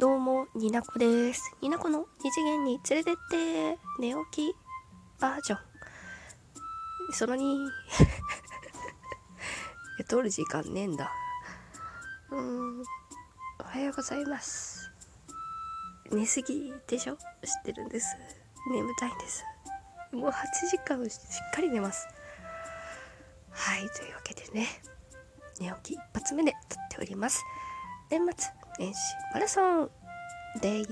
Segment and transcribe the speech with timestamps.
[0.00, 1.54] どうも、になこです。
[1.60, 4.56] になこの二次元に連れてって、寝起き
[5.20, 5.58] バージョン。
[7.12, 7.68] その2、
[10.00, 11.12] え撮る時間ねえんだ。
[12.30, 12.84] うん、お
[13.62, 14.90] はようございます。
[16.10, 17.16] 寝すぎでしょ？
[17.16, 17.24] 知っ
[17.64, 18.16] てるんです。
[18.70, 19.44] 眠たいんです。
[20.12, 20.32] もう8
[20.70, 21.20] 時間し
[21.50, 22.08] っかり寝ます。
[23.50, 24.66] はい、というわけでね、
[25.58, 27.44] 寝起き一発目で撮っております。
[28.08, 29.00] 年末年始
[29.34, 29.90] マラソン
[30.62, 30.86] デイ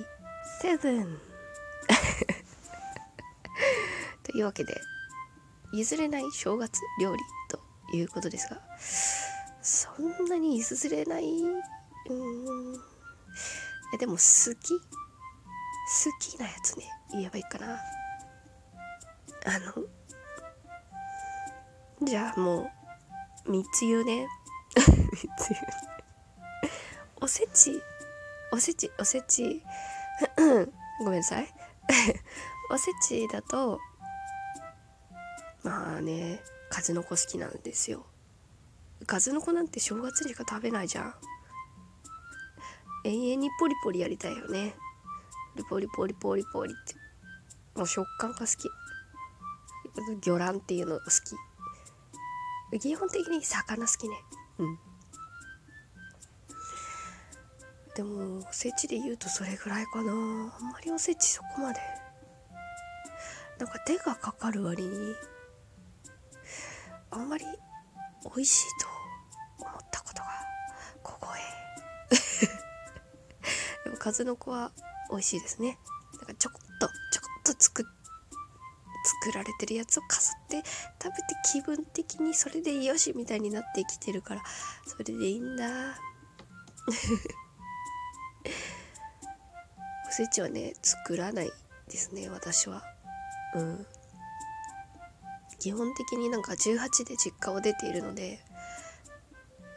[0.63, 0.69] 7
[4.25, 4.79] というわけで
[5.73, 7.59] 譲れない正月料理と
[7.97, 8.61] いうことですが
[9.63, 11.43] そんなに譲れない？
[12.11, 12.75] うん。
[12.75, 12.79] い
[13.93, 14.79] やでも好き？
[14.79, 14.85] 好
[16.21, 16.85] きなやつね。
[17.13, 17.81] 言えばいいかな。
[19.47, 19.73] あの
[22.07, 22.71] じゃあも
[23.47, 24.29] う3つ言うね。
[24.77, 25.63] 3つ言う。
[25.63, 25.69] ね
[27.21, 27.83] おせち？
[28.53, 28.93] おせち？
[28.99, 29.63] おせち？
[31.05, 31.53] ごめんなさい。
[32.71, 33.81] おせちだと
[35.65, 38.07] まあね数の子好きなんですよ。
[39.07, 41.15] 数の子なんて正月にしか食べないじゃん。
[43.05, 44.77] 永遠にポリポリやりたいよね。
[45.69, 46.95] ポリポリポリポリポリって。
[47.75, 48.69] もう食感が好き。
[50.23, 51.05] 魚卵っていうの好
[52.71, 52.81] き。
[52.81, 54.17] 基本的に魚好きね。
[54.59, 54.79] うん。
[57.99, 60.13] でもおせちで言うとそれぐらいかな。
[60.13, 61.81] あんまりおせちそこまで。
[63.59, 65.17] なんか手がかかる割に
[67.11, 67.45] あんまり
[68.23, 68.67] 美味しい
[69.59, 70.29] と思ったことが
[71.03, 71.41] ここへ。
[73.83, 74.71] でも数の子は
[75.11, 75.77] 美味しいですね。
[76.19, 77.87] なんかちょこっとちょこっと作っ
[79.25, 80.63] 作られてるやつを飾って
[81.03, 84.43] 食べて気分的にそれでよしみたいになってきてるから
[84.87, 85.99] それでいいんだ。
[90.09, 91.51] おせちはね作らない
[91.89, 92.83] ですね私は。
[93.55, 93.87] うん。
[95.59, 98.41] 基本的になんか18で実家を出ているので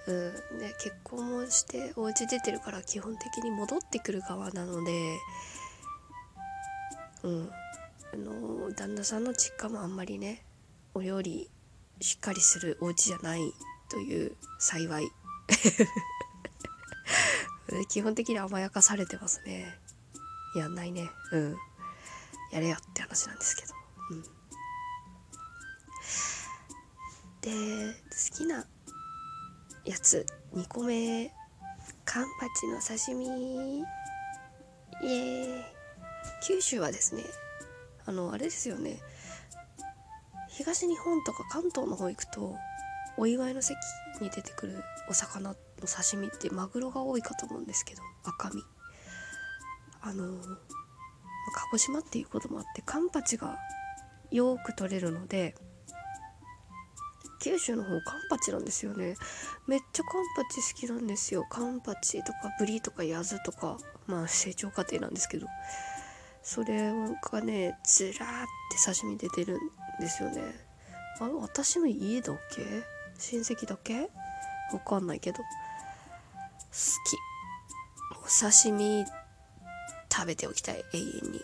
[0.08, 0.60] うん。
[0.60, 5.18] ね結婚もしてお家出てるから基本的に戻ってくる側なので
[7.24, 7.52] うん。
[8.14, 10.44] あの旦那さんの実家もあんまりね
[10.94, 11.50] お料理
[12.02, 13.42] しっかりするお家じゃない
[13.90, 15.12] という幸い。
[17.90, 19.78] 基本的に甘やかされてますね。
[20.56, 21.10] やんないね。
[21.32, 21.58] うん。
[22.52, 23.74] やれよって話なんですけど。
[24.12, 24.24] うん。
[27.42, 28.66] で好きな
[29.86, 30.26] やつ。
[30.54, 31.32] 2個目。
[32.06, 33.26] カンパチの刺身。
[33.26, 33.84] イ
[35.04, 35.64] エーイ。
[36.46, 37.24] 九州はですね。
[38.06, 39.00] あのあれですよね。
[40.50, 42.56] 東日本とか関東の方行くと
[43.18, 43.78] お祝いの席
[44.20, 48.64] に出てくるお魚っての刺身ってマグロが多いかと思うんですけど赤身。
[50.02, 50.40] あの
[51.54, 53.58] 鹿児島っていうこともあってカンパチが
[54.32, 55.56] よく取れるので
[57.42, 59.16] 九州の方カンパチなんですよね。
[59.68, 61.46] めっちゃカンパチ好きなんですよ。
[61.50, 63.78] カンパチとかブリとかヤズとか
[64.08, 65.48] まあ成長過程なんですけど。
[66.44, 66.92] それ
[67.32, 69.60] がねずらーって刺身出てるん
[70.00, 70.42] ですよね。
[71.20, 72.64] あれ私の家だけ？
[73.20, 74.10] 親戚だけ？
[74.74, 75.38] わかんないけど。
[76.72, 77.18] き。
[78.12, 79.06] お刺身
[80.12, 81.42] 食べておきたい永遠に。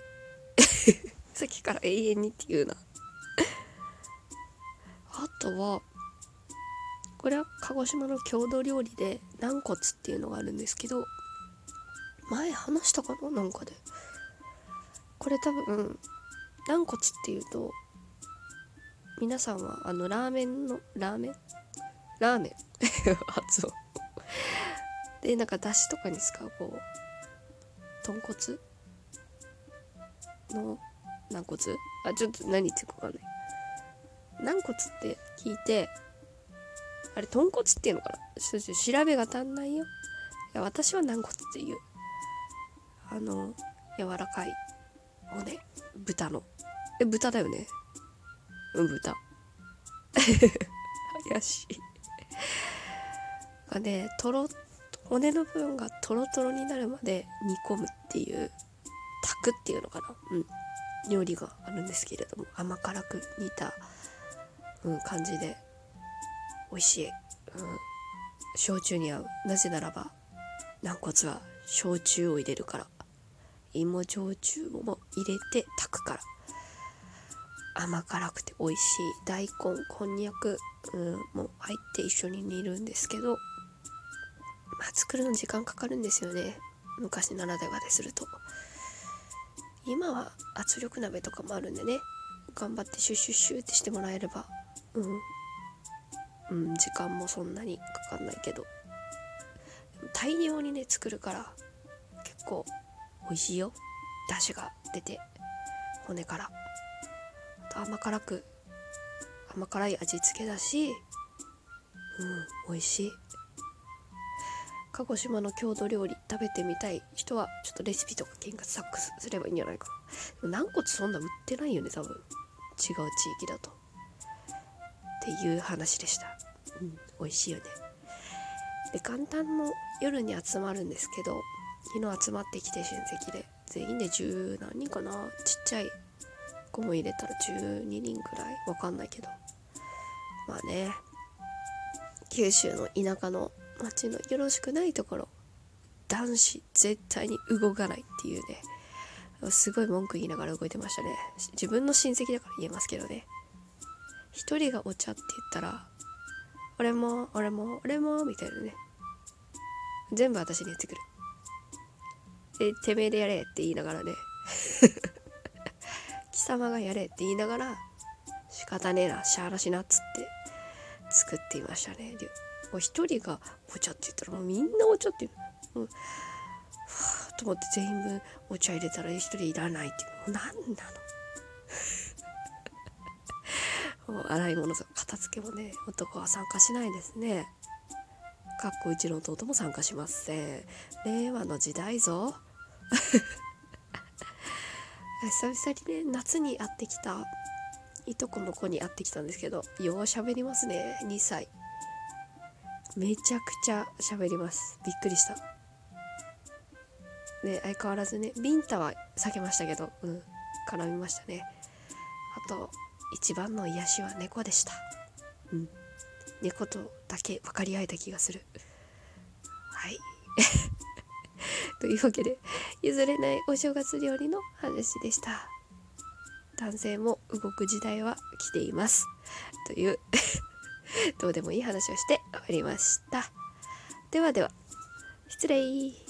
[1.33, 2.75] さっきから永遠にっていうな。
[5.11, 5.81] あとは
[7.17, 11.05] これは鹿児島の郷土料理で軟骨っていうのがあるんですけど
[12.29, 13.73] 前話したかななんかで。
[15.19, 15.99] これ多分
[16.67, 17.71] 軟骨っていうと
[19.19, 21.35] 皆さんはあのラーメンのラーメン？
[22.19, 22.53] ラーメン。
[23.27, 23.86] 発音。
[25.21, 26.79] でなんかだしとかに使うこう
[28.05, 28.59] 豚骨？
[30.53, 30.77] の
[31.29, 31.61] 軟骨？
[32.05, 33.23] あちょっと何言ってるか分かんない。
[34.39, 35.89] 軟骨って聞いて
[37.15, 38.17] あれ豚骨っていうのかな？
[38.39, 39.83] ちょっと調べが足んないよ。
[39.83, 39.87] い
[40.53, 41.77] や私は軟骨っていう。
[43.09, 43.53] あの
[43.97, 44.53] 柔らかい。
[45.31, 45.59] 骨
[45.95, 46.43] 豚の。
[47.01, 47.67] え豚だよね。
[48.75, 49.15] うん豚。
[51.29, 51.77] 怪しい。
[53.69, 54.47] がねとろ
[55.09, 57.25] 骨の部分がトロトロになるまで
[57.69, 58.51] 煮込むっていう
[59.23, 60.15] 炊くっていうのかな。
[60.31, 60.45] うん。
[61.09, 63.73] 料理があるんですけれども甘辛く煮た、
[64.83, 65.55] うん、感じで
[66.69, 67.11] 美味しい、うん、
[68.57, 69.25] 焼酎に合う。
[69.45, 70.11] なぜならば
[70.83, 72.87] 軟骨は焼酎を入れるから。
[73.73, 76.19] 芋焼酎も入れて炊くから。
[77.75, 78.81] 甘辛くて美味しい。
[79.25, 79.49] 大根
[79.89, 80.57] こんにゃく、
[80.93, 83.37] うん、も入って一緒に煮るんですけど
[84.79, 86.57] まあ作るの時間かかるんですよね。
[86.99, 88.27] 昔ならではですると。
[89.85, 91.99] 今は圧力鍋とかもあるんでね。
[92.55, 94.45] 頑張ってシュッシュッシュってしてもらえれば。
[94.93, 97.77] うん、うん、時間もそんなに
[98.09, 98.65] かかんないけど。
[100.13, 101.51] 大量にね作るから
[102.23, 102.65] 結構
[103.29, 103.73] 美味しいよ。
[104.29, 105.19] 出汁が出て
[106.05, 106.49] 骨から。
[107.69, 108.43] あと甘辛く
[109.55, 110.93] 甘辛い味付けだしうん
[112.69, 113.11] 美味しい。
[114.97, 117.03] 鹿児島の郷土料理食べてみたい。
[117.13, 119.87] 人はちょっとレシピとか見学サックスすればいいんじゃないか。
[120.41, 122.09] な軟骨そんな売ってないよね多分。
[122.09, 122.17] 違う
[122.79, 122.89] 地
[123.43, 123.69] 域だと。
[123.69, 123.73] っ
[125.21, 126.25] ていう話でした。
[126.81, 127.63] うん美味しいよね。
[128.91, 129.71] で元旦の
[130.01, 131.39] 夜に集まるんですけど
[131.93, 133.45] 昨日集まってきて親戚で。
[133.67, 135.11] 全員で十何人かな。
[135.45, 135.91] ちっちゃい
[136.71, 138.55] 子も入れたら12人くらい。
[138.65, 139.27] わかんないけど。
[140.47, 140.89] まあね。
[142.31, 143.51] 九州の田舎の
[143.83, 145.27] 町のよろしくないところ
[146.07, 148.61] 男子絶対に動かないっていうね。
[149.51, 151.15] すごい文句言いながら動いてましたね。
[151.53, 153.25] 自分の親戚だから言えますけどね。
[154.31, 155.87] 一人がお茶って言ったら
[156.79, 158.73] 俺も俺も俺もみたいなね。
[160.13, 161.01] 全部私に言ってくる。
[162.59, 164.13] でてめえでやれって言いながらね。
[166.31, 167.77] 貴様がやれって言いながら
[168.49, 170.27] 仕方ねえなしゃあらしなっつって
[171.09, 172.15] 作っていましたね
[172.71, 173.39] もう一人が
[173.75, 175.29] お茶って言ったらもうみんなお茶って言
[175.75, 175.87] う、うん、
[176.87, 180.09] ふと思って全員分お茶入れたら一人いらないっていう。
[180.09, 180.43] もう何
[180.75, 180.83] な
[184.07, 184.13] の。
[184.15, 187.47] もう洗い物とか片付けもね男は参加しないですね。
[188.61, 190.65] かっこうちの弟も参加しません。
[191.05, 192.35] 令和の時代ぞ。
[195.41, 197.25] 久々にね夏に会ってきた。
[198.07, 201.49] いとこの子に会ってきたんですけどよう喋りますね2歳。
[202.97, 204.79] めちゃくちゃ喋ります。
[204.83, 205.35] びっくりした。
[207.43, 210.23] で相変わらずねビンタは避けましたけどうん
[210.67, 211.45] 絡みましたね。
[212.45, 212.71] あと
[213.13, 214.73] 一番の癒しは猫でした。
[215.53, 215.69] うん。
[216.41, 218.41] 猫とだけ分かり合えた気がする。
[219.71, 219.99] はい。
[221.79, 222.39] というわけで
[222.81, 225.47] 譲れないお正月料理の話でした。
[226.57, 229.05] 男性も動く時代は来ています。
[229.67, 229.99] という
[231.19, 233.31] どうでもいい話をして終わりました。
[234.11, 234.51] ではでは
[235.29, 236.06] 失礼。